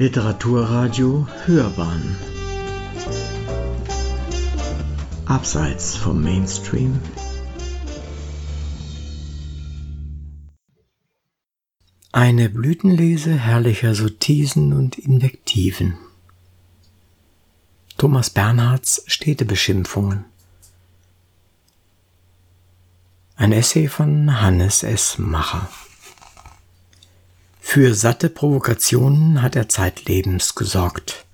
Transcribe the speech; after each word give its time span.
Literaturradio 0.00 1.26
Hörbahn. 1.44 2.16
Abseits 5.26 5.96
vom 5.96 6.22
Mainstream. 6.22 7.00
Eine 12.12 12.48
Blütenlese 12.48 13.34
herrlicher 13.34 13.96
Sottisen 13.96 14.72
und 14.72 14.98
Invektiven. 14.98 15.98
Thomas 17.96 18.30
Bernhards 18.30 19.02
Städtebeschimpfungen. 19.08 20.26
Ein 23.34 23.50
Essay 23.50 23.88
von 23.88 24.40
Hannes 24.40 24.84
S. 24.84 25.18
Macher 25.18 25.68
für 27.70 27.92
satte 27.92 28.30
Provokationen 28.30 29.42
hat 29.42 29.54
er 29.54 29.68
zeitlebens 29.68 30.54
gesorgt. 30.54 31.26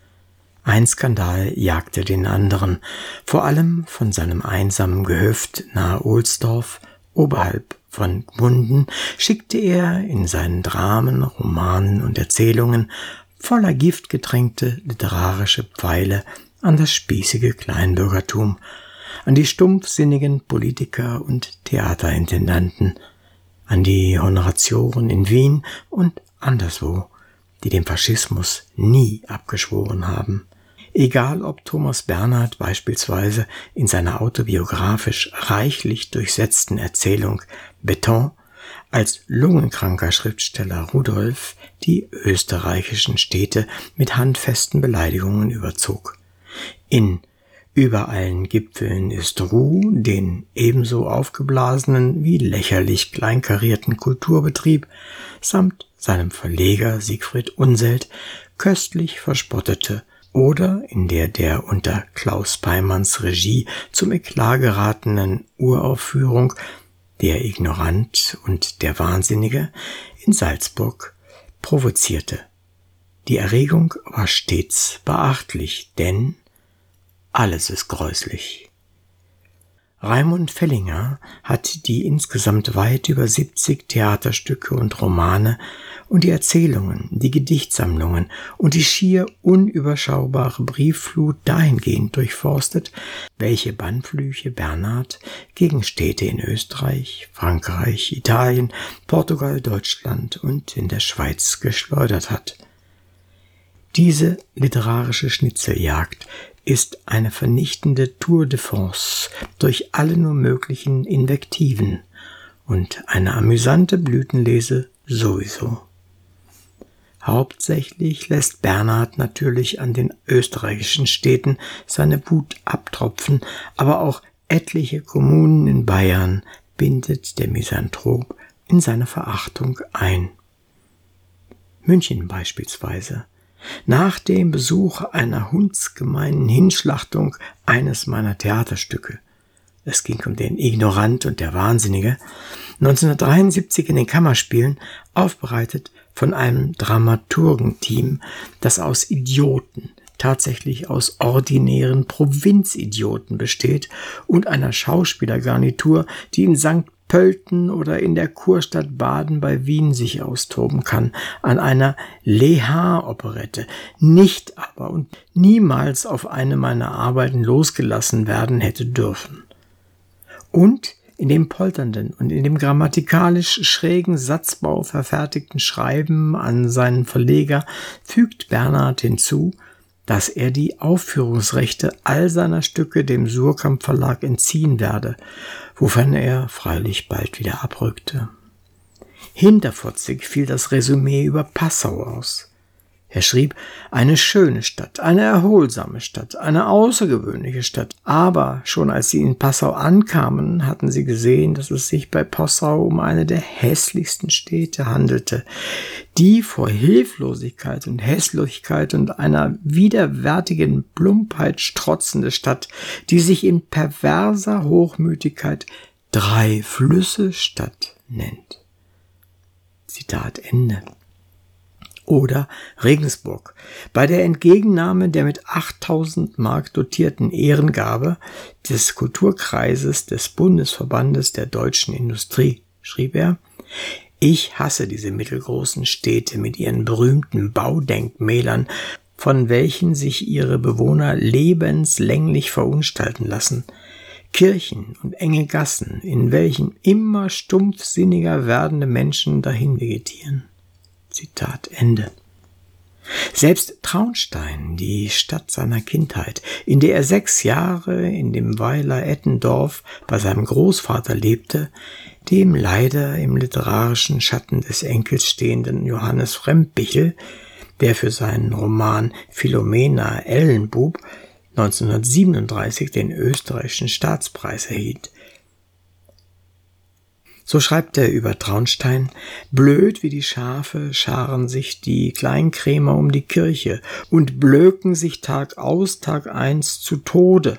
Ein 0.64 0.84
Skandal 0.84 1.56
jagte 1.56 2.04
den 2.04 2.26
anderen, 2.26 2.80
vor 3.24 3.44
allem 3.44 3.84
von 3.86 4.10
seinem 4.10 4.42
einsamen 4.42 5.04
Gehöft 5.04 5.62
nahe 5.74 6.04
Ohlsdorf, 6.04 6.80
oberhalb 7.12 7.76
von 7.88 8.26
Gmunden, 8.26 8.88
schickte 9.16 9.58
er 9.58 10.00
in 10.00 10.26
seinen 10.26 10.64
Dramen, 10.64 11.22
Romanen 11.22 12.02
und 12.02 12.18
Erzählungen 12.18 12.90
voller 13.38 13.72
Gift 13.72 14.08
getränkte 14.08 14.82
literarische 14.84 15.62
Pfeile 15.62 16.24
an 16.62 16.76
das 16.76 16.92
spießige 16.92 17.52
Kleinbürgertum, 17.52 18.58
an 19.24 19.36
die 19.36 19.46
stumpfsinnigen 19.46 20.40
Politiker 20.40 21.22
und 21.24 21.64
Theaterintendanten, 21.64 22.98
an 23.66 23.84
die 23.84 24.18
Honoratioren 24.18 25.10
in 25.10 25.28
Wien 25.28 25.64
und 25.90 26.20
anderswo, 26.44 27.08
die 27.62 27.68
dem 27.70 27.84
Faschismus 27.84 28.66
nie 28.76 29.22
abgeschworen 29.26 30.06
haben. 30.06 30.46
Egal 30.92 31.42
ob 31.42 31.64
Thomas 31.64 32.02
Bernhard 32.02 32.58
beispielsweise 32.58 33.46
in 33.74 33.88
seiner 33.88 34.20
autobiografisch 34.20 35.32
reichlich 35.34 36.10
durchsetzten 36.10 36.78
Erzählung 36.78 37.42
Beton 37.82 38.30
als 38.92 39.22
lungenkranker 39.26 40.12
Schriftsteller 40.12 40.82
Rudolf 40.92 41.56
die 41.82 42.08
österreichischen 42.12 43.18
Städte 43.18 43.66
mit 43.96 44.16
handfesten 44.16 44.80
Beleidigungen 44.80 45.50
überzog. 45.50 46.16
In 46.88 47.20
über 47.74 48.08
allen 48.08 48.48
Gipfeln 48.48 49.10
ist 49.10 49.40
Ruh, 49.40 49.90
den 49.92 50.46
ebenso 50.54 51.08
aufgeblasenen 51.08 52.22
wie 52.22 52.38
lächerlich 52.38 53.10
kleinkarierten 53.10 53.96
Kulturbetrieb 53.96 54.86
samt 55.40 55.88
seinem 56.04 56.30
Verleger 56.30 57.00
Siegfried 57.00 57.56
Unselt 57.56 58.10
köstlich 58.58 59.20
verspottete 59.20 60.04
oder 60.34 60.82
in 60.88 61.08
der 61.08 61.28
der 61.28 61.64
unter 61.64 62.04
Klaus 62.12 62.58
Peimanns 62.58 63.22
Regie 63.22 63.66
zum 63.90 64.12
Eklat 64.12 64.60
geratenen 64.60 65.46
Uraufführung 65.56 66.52
Der 67.22 67.42
Ignorant 67.42 68.36
und 68.44 68.82
der 68.82 68.98
Wahnsinnige 68.98 69.72
in 70.26 70.34
Salzburg 70.34 71.14
provozierte. 71.62 72.40
Die 73.26 73.38
Erregung 73.38 73.94
war 74.04 74.26
stets 74.26 75.00
beachtlich, 75.06 75.92
denn 75.96 76.34
alles 77.32 77.70
ist 77.70 77.88
gräuslich. 77.88 78.70
Raimund 80.04 80.50
Fellinger 80.50 81.18
hat 81.42 81.86
die 81.86 82.04
insgesamt 82.04 82.74
weit 82.74 83.08
über 83.08 83.26
70 83.26 83.88
Theaterstücke 83.88 84.74
und 84.74 85.00
Romane 85.00 85.58
und 86.08 86.24
die 86.24 86.30
Erzählungen, 86.30 87.08
die 87.10 87.30
Gedichtsammlungen 87.30 88.30
und 88.58 88.74
die 88.74 88.84
schier 88.84 89.24
unüberschaubare 89.40 90.62
Briefflut 90.62 91.36
dahingehend 91.46 92.16
durchforstet, 92.16 92.92
welche 93.38 93.72
Bannflüche 93.72 94.50
Bernhard 94.50 95.20
gegen 95.54 95.82
Städte 95.82 96.26
in 96.26 96.38
Österreich, 96.38 97.30
Frankreich, 97.32 98.12
Italien, 98.12 98.74
Portugal, 99.06 99.62
Deutschland 99.62 100.36
und 100.36 100.76
in 100.76 100.88
der 100.88 101.00
Schweiz 101.00 101.60
geschleudert 101.60 102.30
hat. 102.30 102.58
Diese 103.96 104.38
literarische 104.56 105.30
Schnitzeljagd 105.30 106.26
ist 106.64 106.98
eine 107.06 107.30
vernichtende 107.30 108.18
Tour 108.18 108.46
de 108.46 108.58
France 108.58 109.30
durch 109.60 109.90
alle 109.92 110.16
nur 110.16 110.34
möglichen 110.34 111.04
Invektiven 111.04 112.00
und 112.66 113.04
eine 113.06 113.34
amüsante 113.34 113.96
Blütenlese 113.96 114.88
sowieso. 115.06 115.80
Hauptsächlich 117.22 118.28
lässt 118.28 118.62
Bernhard 118.62 119.16
natürlich 119.16 119.80
an 119.80 119.92
den 119.92 120.12
österreichischen 120.26 121.06
Städten 121.06 121.58
seine 121.86 122.20
Wut 122.26 122.56
abtropfen, 122.64 123.42
aber 123.76 124.00
auch 124.00 124.22
etliche 124.48 125.02
Kommunen 125.02 125.68
in 125.68 125.86
Bayern 125.86 126.42
bindet 126.76 127.38
der 127.38 127.48
Misanthrop 127.48 128.34
in 128.66 128.80
seine 128.80 129.06
Verachtung 129.06 129.78
ein. 129.92 130.30
München 131.82 132.26
beispielsweise 132.26 133.26
nach 133.86 134.18
dem 134.18 134.50
Besuch 134.50 135.02
einer 135.02 135.52
hundsgemeinen 135.52 136.48
Hinschlachtung 136.48 137.36
eines 137.66 138.06
meiner 138.06 138.36
Theaterstücke, 138.38 139.18
es 139.84 140.02
ging 140.02 140.22
um 140.24 140.34
den 140.34 140.58
Ignorant 140.58 141.26
und 141.26 141.40
der 141.40 141.52
Wahnsinnige, 141.52 142.16
1973 142.80 143.90
in 143.90 143.96
den 143.96 144.06
Kammerspielen, 144.06 144.78
aufbereitet 145.12 145.90
von 146.14 146.32
einem 146.32 146.72
Dramaturgenteam, 146.72 148.20
das 148.60 148.78
aus 148.78 149.10
Idioten, 149.10 149.90
tatsächlich 150.16 150.88
aus 150.88 151.16
ordinären 151.20 152.06
Provinzidioten 152.06 153.36
besteht 153.36 153.88
und 154.26 154.46
einer 154.46 154.72
Schauspielergarnitur, 154.72 156.06
die 156.32 156.44
in 156.44 156.56
St. 156.56 156.84
Pölten 157.14 157.70
oder 157.70 158.00
in 158.00 158.16
der 158.16 158.26
Kurstadt 158.26 158.98
Baden 158.98 159.40
bei 159.40 159.66
Wien 159.66 159.94
sich 159.94 160.20
austoben 160.20 160.82
kann, 160.82 161.12
an 161.42 161.60
einer 161.60 161.96
Leha-Operette, 162.24 163.68
nicht 164.00 164.58
aber 164.58 164.90
und 164.90 165.16
niemals 165.32 166.06
auf 166.06 166.26
eine 166.26 166.56
meiner 166.56 166.90
Arbeiten 166.90 167.44
losgelassen 167.44 168.26
werden 168.26 168.60
hätte 168.60 168.84
dürfen. 168.84 169.44
Und 170.50 170.96
in 171.16 171.28
dem 171.28 171.48
polternden 171.48 172.12
und 172.18 172.32
in 172.32 172.42
dem 172.42 172.58
grammatikalisch 172.58 173.60
schrägen 173.62 174.18
Satzbau 174.18 174.82
verfertigten 174.82 175.60
Schreiben 175.60 176.34
an 176.34 176.68
seinen 176.68 177.04
Verleger 177.04 177.64
fügt 178.02 178.48
Bernhard 178.48 179.02
hinzu, 179.02 179.52
dass 180.04 180.28
er 180.28 180.50
die 180.50 180.80
Aufführungsrechte 180.80 181.94
all 182.02 182.28
seiner 182.28 182.62
Stücke 182.62 183.04
dem 183.04 183.28
Surkamp 183.28 183.84
Verlag 183.84 184.24
entziehen 184.24 184.80
werde, 184.80 185.16
wovon 185.76 186.14
er 186.14 186.48
freilich 186.48 187.08
bald 187.08 187.38
wieder 187.38 187.62
abrückte. 187.62 188.28
Hinterfotzig 189.32 190.26
fiel 190.26 190.46
das 190.46 190.70
Resümee 190.70 191.24
über 191.24 191.44
Passau 191.44 192.02
aus. 192.04 192.53
Er 193.14 193.22
schrieb, 193.22 193.54
eine 193.92 194.16
schöne 194.16 194.64
Stadt, 194.64 194.98
eine 194.98 195.20
erholsame 195.20 196.00
Stadt, 196.00 196.34
eine 196.34 196.66
außergewöhnliche 196.66 197.62
Stadt. 197.62 197.94
Aber 198.02 198.60
schon 198.64 198.90
als 198.90 199.10
sie 199.10 199.20
in 199.20 199.38
Passau 199.38 199.70
ankamen, 199.70 200.66
hatten 200.66 200.90
sie 200.90 201.04
gesehen, 201.04 201.54
dass 201.54 201.70
es 201.70 201.86
sich 201.86 202.10
bei 202.10 202.24
Passau 202.24 202.82
um 202.82 202.98
eine 202.98 203.24
der 203.24 203.38
hässlichsten 203.38 204.30
Städte 204.30 204.86
handelte, 204.86 205.44
die 206.18 206.42
vor 206.42 206.68
Hilflosigkeit 206.68 207.86
und 207.86 208.00
Hässlichkeit 208.00 208.94
und 208.94 209.16
einer 209.16 209.58
widerwärtigen 209.62 210.82
Plumpheit 210.82 211.60
strotzende 211.60 212.32
Stadt, 212.32 212.66
die 213.10 213.20
sich 213.20 213.44
in 213.44 213.60
perverser 213.64 214.64
Hochmütigkeit 214.64 215.66
drei 216.10 216.64
Flüsse 216.64 217.32
Stadt 217.32 217.94
nennt. 218.08 218.60
Zitat 219.86 220.40
Ende 220.40 220.82
oder 222.04 222.48
Regensburg. 222.82 223.54
Bei 223.92 224.06
der 224.06 224.24
Entgegennahme 224.24 225.08
der 225.08 225.24
mit 225.24 225.46
8000 225.46 226.38
Mark 226.38 226.72
dotierten 226.72 227.30
Ehrengabe 227.30 228.16
des 228.68 228.94
Kulturkreises 228.94 230.06
des 230.06 230.28
Bundesverbandes 230.28 231.32
der 231.32 231.46
deutschen 231.46 231.94
Industrie 231.94 232.62
schrieb 232.82 233.14
er, 233.14 233.38
ich 234.20 234.58
hasse 234.58 234.86
diese 234.88 235.10
mittelgroßen 235.10 235.84
Städte 235.86 236.38
mit 236.38 236.58
ihren 236.58 236.84
berühmten 236.84 237.52
Baudenkmälern, 237.52 238.68
von 239.16 239.48
welchen 239.48 239.94
sich 239.94 240.26
ihre 240.28 240.58
Bewohner 240.58 241.14
lebenslänglich 241.14 242.50
verunstalten 242.50 243.26
lassen. 243.26 243.64
Kirchen 244.32 244.96
und 245.02 245.12
enge 245.14 245.46
Gassen, 245.46 246.00
in 246.02 246.32
welchen 246.32 246.74
immer 246.82 247.30
stumpfsinniger 247.30 248.46
werdende 248.46 248.86
Menschen 248.86 249.42
dahin 249.42 249.80
vegetieren. 249.80 250.44
Zitat 251.14 251.70
Ende. 251.72 252.10
Selbst 253.32 253.78
Traunstein, 253.82 254.76
die 254.76 255.10
Stadt 255.10 255.50
seiner 255.50 255.80
Kindheit, 255.80 256.42
in 256.66 256.80
der 256.80 256.94
er 256.94 257.04
sechs 257.04 257.42
Jahre 257.42 258.08
in 258.08 258.32
dem 258.32 258.58
Weiler 258.58 259.06
Ettendorf 259.06 259.82
bei 260.06 260.18
seinem 260.18 260.44
Großvater 260.44 261.14
lebte, 261.14 261.70
dem 262.30 262.54
leider 262.54 263.16
im 263.18 263.36
literarischen 263.36 264.20
Schatten 264.20 264.62
des 264.62 264.82
Enkels 264.82 265.26
stehenden 265.26 265.84
Johannes 265.84 266.34
Fremdbichel, 266.34 267.14
der 267.80 267.94
für 267.94 268.10
seinen 268.10 268.52
Roman 268.52 269.12
Philomena 269.30 270.20
Ellenbub 270.20 270.98
1937 271.56 272.90
den 272.90 273.12
österreichischen 273.12 273.88
Staatspreis 273.88 274.66
erhielt. 274.66 275.10
So 277.46 277.60
schreibt 277.60 277.98
er 277.98 278.10
über 278.10 278.38
Traunstein, 278.38 279.10
blöd 279.50 280.02
wie 280.02 280.08
die 280.08 280.22
Schafe 280.22 280.94
scharen 280.94 281.46
sich 281.46 281.82
die 281.82 282.12
Kleinkrämer 282.12 282.96
um 282.96 283.12
die 283.12 283.22
Kirche 283.22 283.82
und 284.08 284.40
blöken 284.40 284.94
sich 284.94 285.20
Tag 285.20 285.58
aus, 285.58 286.00
Tag 286.00 286.26
eins 286.26 286.80
zu 286.80 286.96
Tode. 286.96 287.58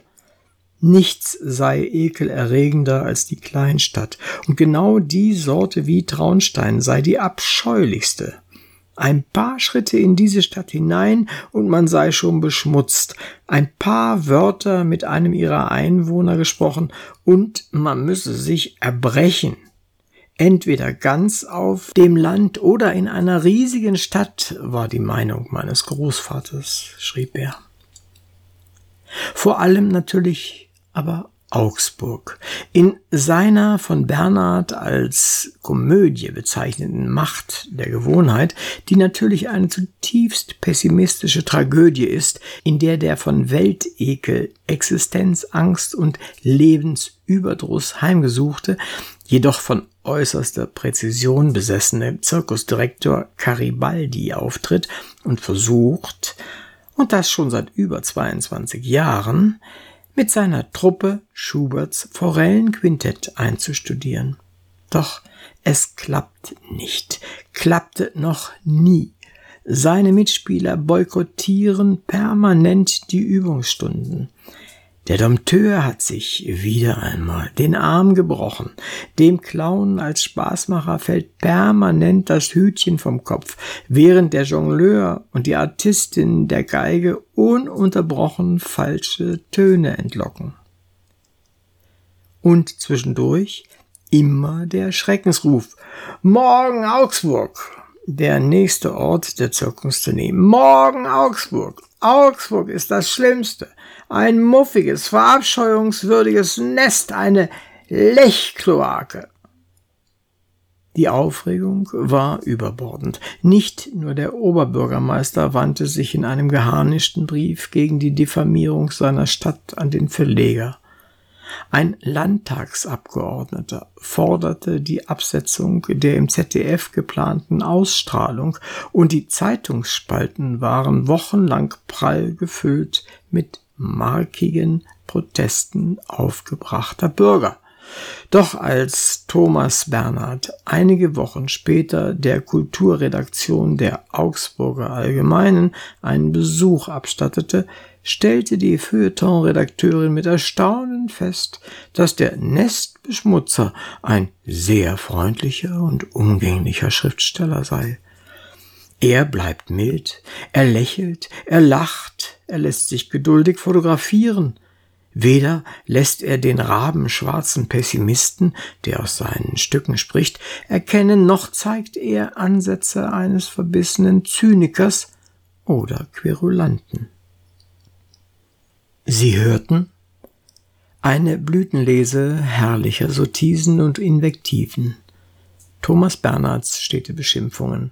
Nichts 0.81 1.37
sei 1.39 1.87
ekelerregender 1.87 3.03
als 3.03 3.27
die 3.27 3.35
Kleinstadt, 3.35 4.17
und 4.47 4.57
genau 4.57 4.99
die 4.99 5.33
Sorte 5.33 5.85
wie 5.85 6.05
Traunstein 6.05 6.81
sei 6.81 7.01
die 7.01 7.19
abscheulichste. 7.19 8.33
Ein 8.95 9.23
paar 9.23 9.59
Schritte 9.59 9.99
in 9.99 10.15
diese 10.15 10.41
Stadt 10.41 10.71
hinein 10.71 11.29
und 11.51 11.67
man 11.67 11.87
sei 11.87 12.11
schon 12.11 12.39
beschmutzt, 12.39 13.15
ein 13.45 13.69
paar 13.77 14.25
Wörter 14.27 14.83
mit 14.83 15.03
einem 15.03 15.33
ihrer 15.33 15.71
Einwohner 15.71 16.37
gesprochen 16.37 16.91
und 17.23 17.65
man 17.71 18.05
müsse 18.05 18.33
sich 18.33 18.77
erbrechen 18.79 19.57
entweder 20.37 20.93
ganz 20.93 21.43
auf 21.43 21.91
dem 21.93 22.15
Land 22.15 22.61
oder 22.61 22.93
in 22.93 23.07
einer 23.07 23.43
riesigen 23.43 23.97
Stadt, 23.97 24.55
war 24.59 24.87
die 24.87 24.99
Meinung 24.99 25.47
meines 25.51 25.85
Großvaters, 25.85 26.91
schrieb 26.97 27.37
er. 27.37 27.55
Vor 29.33 29.59
allem 29.59 29.87
natürlich 29.87 30.69
aber 30.93 31.29
Augsburg. 31.49 32.39
In 32.73 32.97
seiner 33.11 33.79
von 33.79 34.07
Bernhard 34.07 34.73
als 34.73 35.53
Komödie 35.61 36.31
bezeichneten 36.31 37.09
Macht 37.09 37.67
der 37.71 37.89
Gewohnheit, 37.89 38.55
die 38.89 38.95
natürlich 38.95 39.49
eine 39.49 39.69
zutiefst 39.69 40.59
pessimistische 40.59 41.45
Tragödie 41.45 42.05
ist, 42.05 42.39
in 42.63 42.79
der 42.79 42.97
der 42.97 43.15
von 43.15 43.49
Weltekel, 43.49 44.53
Existenzangst 44.67 45.95
und 45.95 46.19
Lebensüberdruss 46.41 48.01
heimgesuchte, 48.01 48.77
jedoch 49.25 49.59
von 49.59 49.87
äußerster 50.03 50.67
Präzision 50.67 51.53
besessene 51.53 52.21
Zirkusdirektor 52.21 53.27
Caribaldi 53.37 54.33
auftritt 54.33 54.87
und 55.23 55.41
versucht, 55.41 56.35
und 56.95 57.11
das 57.11 57.29
schon 57.29 57.49
seit 57.49 57.71
über 57.75 58.01
22 58.01 58.85
Jahren, 58.85 59.59
mit 60.15 60.31
seiner 60.31 60.71
Truppe 60.71 61.21
Schuberts 61.33 62.09
Forellenquintett 62.11 63.33
einzustudieren. 63.37 64.37
Doch 64.89 65.21
es 65.63 65.95
klappt 65.95 66.55
nicht, 66.71 67.19
klappte 67.53 68.11
noch 68.15 68.51
nie. 68.63 69.13
Seine 69.65 70.11
Mitspieler 70.11 70.77
boykottieren 70.77 72.03
permanent 72.03 73.11
die 73.11 73.21
Übungsstunden. 73.21 74.29
Der 75.07 75.19
Dompteur 75.19 75.85
hat 75.85 76.01
sich 76.01 76.45
wieder 76.47 77.03
einmal 77.03 77.51
den 77.59 77.75
Arm 77.75 78.15
gebrochen. 78.15 78.71
Dem 79.19 79.39
Clown 79.39 79.99
als 79.99 80.23
Spaßmacher 80.23 80.97
fällt 80.97 81.37
permanent 81.37 82.31
das 82.31 82.55
Hütchen 82.55 82.97
vom 82.97 83.23
Kopf, 83.23 83.55
während 83.87 84.33
der 84.33 84.43
Jongleur 84.43 85.23
und 85.31 85.45
die 85.45 85.55
Artistin 85.55 86.47
der 86.47 86.63
Geige 86.63 87.19
ununterbrochen 87.35 88.59
falsche 88.59 89.41
Töne 89.51 89.99
entlocken. 89.99 90.55
Und 92.41 92.81
zwischendurch 92.81 93.65
immer 94.09 94.65
der 94.65 94.91
Schreckensruf. 94.91 95.75
Morgen 96.23 96.83
Augsburg! 96.83 97.59
Der 98.07 98.39
nächste 98.39 98.95
Ort 98.95 99.39
der 99.39 99.51
Zirkustournee. 99.51 100.31
Morgen 100.31 101.05
Augsburg! 101.05 101.81
Augsburg 101.99 102.69
ist 102.69 102.91
das 102.91 103.09
Schlimmste 103.09 103.67
ein 104.09 104.41
muffiges, 104.41 105.07
verabscheuungswürdiges 105.07 106.57
Nest, 106.57 107.11
eine 107.11 107.49
Lechkloake. 107.87 109.29
Die 110.95 111.09
Aufregung 111.09 111.89
war 111.91 112.41
überbordend. 112.43 113.19
Nicht 113.41 113.93
nur 113.93 114.13
der 114.13 114.33
Oberbürgermeister 114.33 115.53
wandte 115.53 115.87
sich 115.87 116.15
in 116.15 116.23
einem 116.23 116.47
geharnischten 116.47 117.27
Brief 117.27 117.71
gegen 117.71 117.99
die 117.99 118.15
Diffamierung 118.15 118.91
seiner 118.91 119.27
Stadt 119.27 119.77
an 119.77 119.89
den 119.89 120.07
Verleger. 120.07 120.77
Ein 121.69 121.97
Landtagsabgeordneter 121.99 123.91
forderte 123.97 124.79
die 124.79 125.07
Absetzung 125.07 125.85
der 125.89 126.15
im 126.15 126.29
ZDF 126.29 126.91
geplanten 126.91 127.61
Ausstrahlung 127.61 128.57
und 128.91 129.11
die 129.11 129.27
Zeitungsspalten 129.27 130.61
waren 130.61 131.07
wochenlang 131.07 131.73
prall 131.87 132.33
gefüllt 132.33 133.05
mit 133.31 133.64
markigen 133.77 134.83
Protesten 135.07 135.99
aufgebrachter 136.07 137.09
Bürger. 137.09 137.57
Doch 138.31 138.55
als 138.55 139.25
Thomas 139.27 139.89
Bernhard 139.89 140.51
einige 140.65 141.15
Wochen 141.15 141.47
später 141.47 142.13
der 142.13 142.41
Kulturredaktion 142.41 143.77
der 143.77 144.03
Augsburger 144.11 144.89
Allgemeinen 144.89 145.75
einen 146.01 146.31
Besuch 146.31 146.89
abstattete, 146.89 147.67
stellte 148.03 148.57
die 148.57 148.77
Feuilleton-Redakteurin 148.77 150.13
mit 150.13 150.25
Erstaunen 150.25 151.09
fest, 151.09 151.59
dass 151.93 152.15
der 152.15 152.37
Nestbeschmutzer 152.37 153.73
ein 154.01 154.29
sehr 154.45 154.97
freundlicher 154.97 155.81
und 155.81 156.15
umgänglicher 156.15 156.91
Schriftsteller 156.91 157.63
sei. 157.63 157.99
Er 158.99 159.25
bleibt 159.25 159.69
mild, 159.69 160.21
er 160.51 160.65
lächelt, 160.65 161.29
er 161.45 161.61
lacht, 161.61 162.34
er 162.47 162.59
lässt 162.59 162.89
sich 162.89 163.09
geduldig 163.09 163.59
fotografieren. 163.59 164.59
Weder 165.13 165.63
lässt 165.85 166.23
er 166.23 166.37
den 166.37 166.59
rabenschwarzen 166.59 167.67
Pessimisten, 167.67 168.53
der 168.83 168.99
aus 169.01 169.17
seinen 169.17 169.55
Stücken 169.55 169.97
spricht, 169.97 170.39
erkennen, 170.67 171.25
noch 171.25 171.51
zeigt 171.51 171.95
er 171.95 172.37
Ansätze 172.37 173.13
eines 173.13 173.47
verbissenen 173.47 174.25
Zynikers 174.25 175.13
oder 175.63 176.07
Querulanten. 176.11 177.07
Sie 179.05 179.37
hörten 179.37 179.89
eine 181.01 181.37
Blütenlese 181.37 182.35
herrlicher 182.35 183.11
Sotisen 183.11 183.79
und 183.79 183.99
Invektiven. 183.99 184.97
Thomas 185.83 186.17
Bernhards 186.17 186.81
Städtebeschimpfungen. 186.81 187.91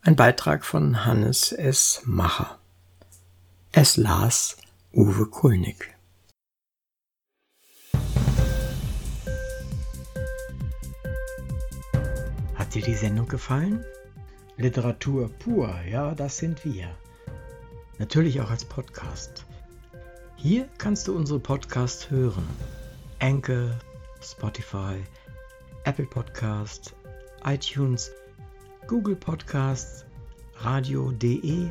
Ein 0.00 0.16
Beitrag 0.16 0.64
von 0.64 1.04
Hannes 1.04 1.52
S. 1.52 2.00
Macher. 2.06 2.58
Es 3.74 3.96
las 3.96 4.58
Uwe 4.92 5.24
Kulnig. 5.30 5.96
Hat 12.54 12.74
dir 12.74 12.82
die 12.82 12.94
Sendung 12.94 13.26
gefallen? 13.28 13.82
Literatur 14.58 15.30
pur, 15.38 15.74
ja, 15.90 16.14
das 16.14 16.36
sind 16.36 16.66
wir. 16.66 16.94
Natürlich 17.98 18.42
auch 18.42 18.50
als 18.50 18.66
Podcast. 18.66 19.46
Hier 20.36 20.68
kannst 20.76 21.08
du 21.08 21.16
unsere 21.16 21.40
Podcasts 21.40 22.10
hören. 22.10 22.46
Anchor, 23.20 23.70
Spotify, 24.20 25.02
Apple 25.84 26.04
Podcast, 26.04 26.94
iTunes, 27.42 28.12
Google 28.86 29.16
Podcasts, 29.16 30.04
radio.de 30.56 31.70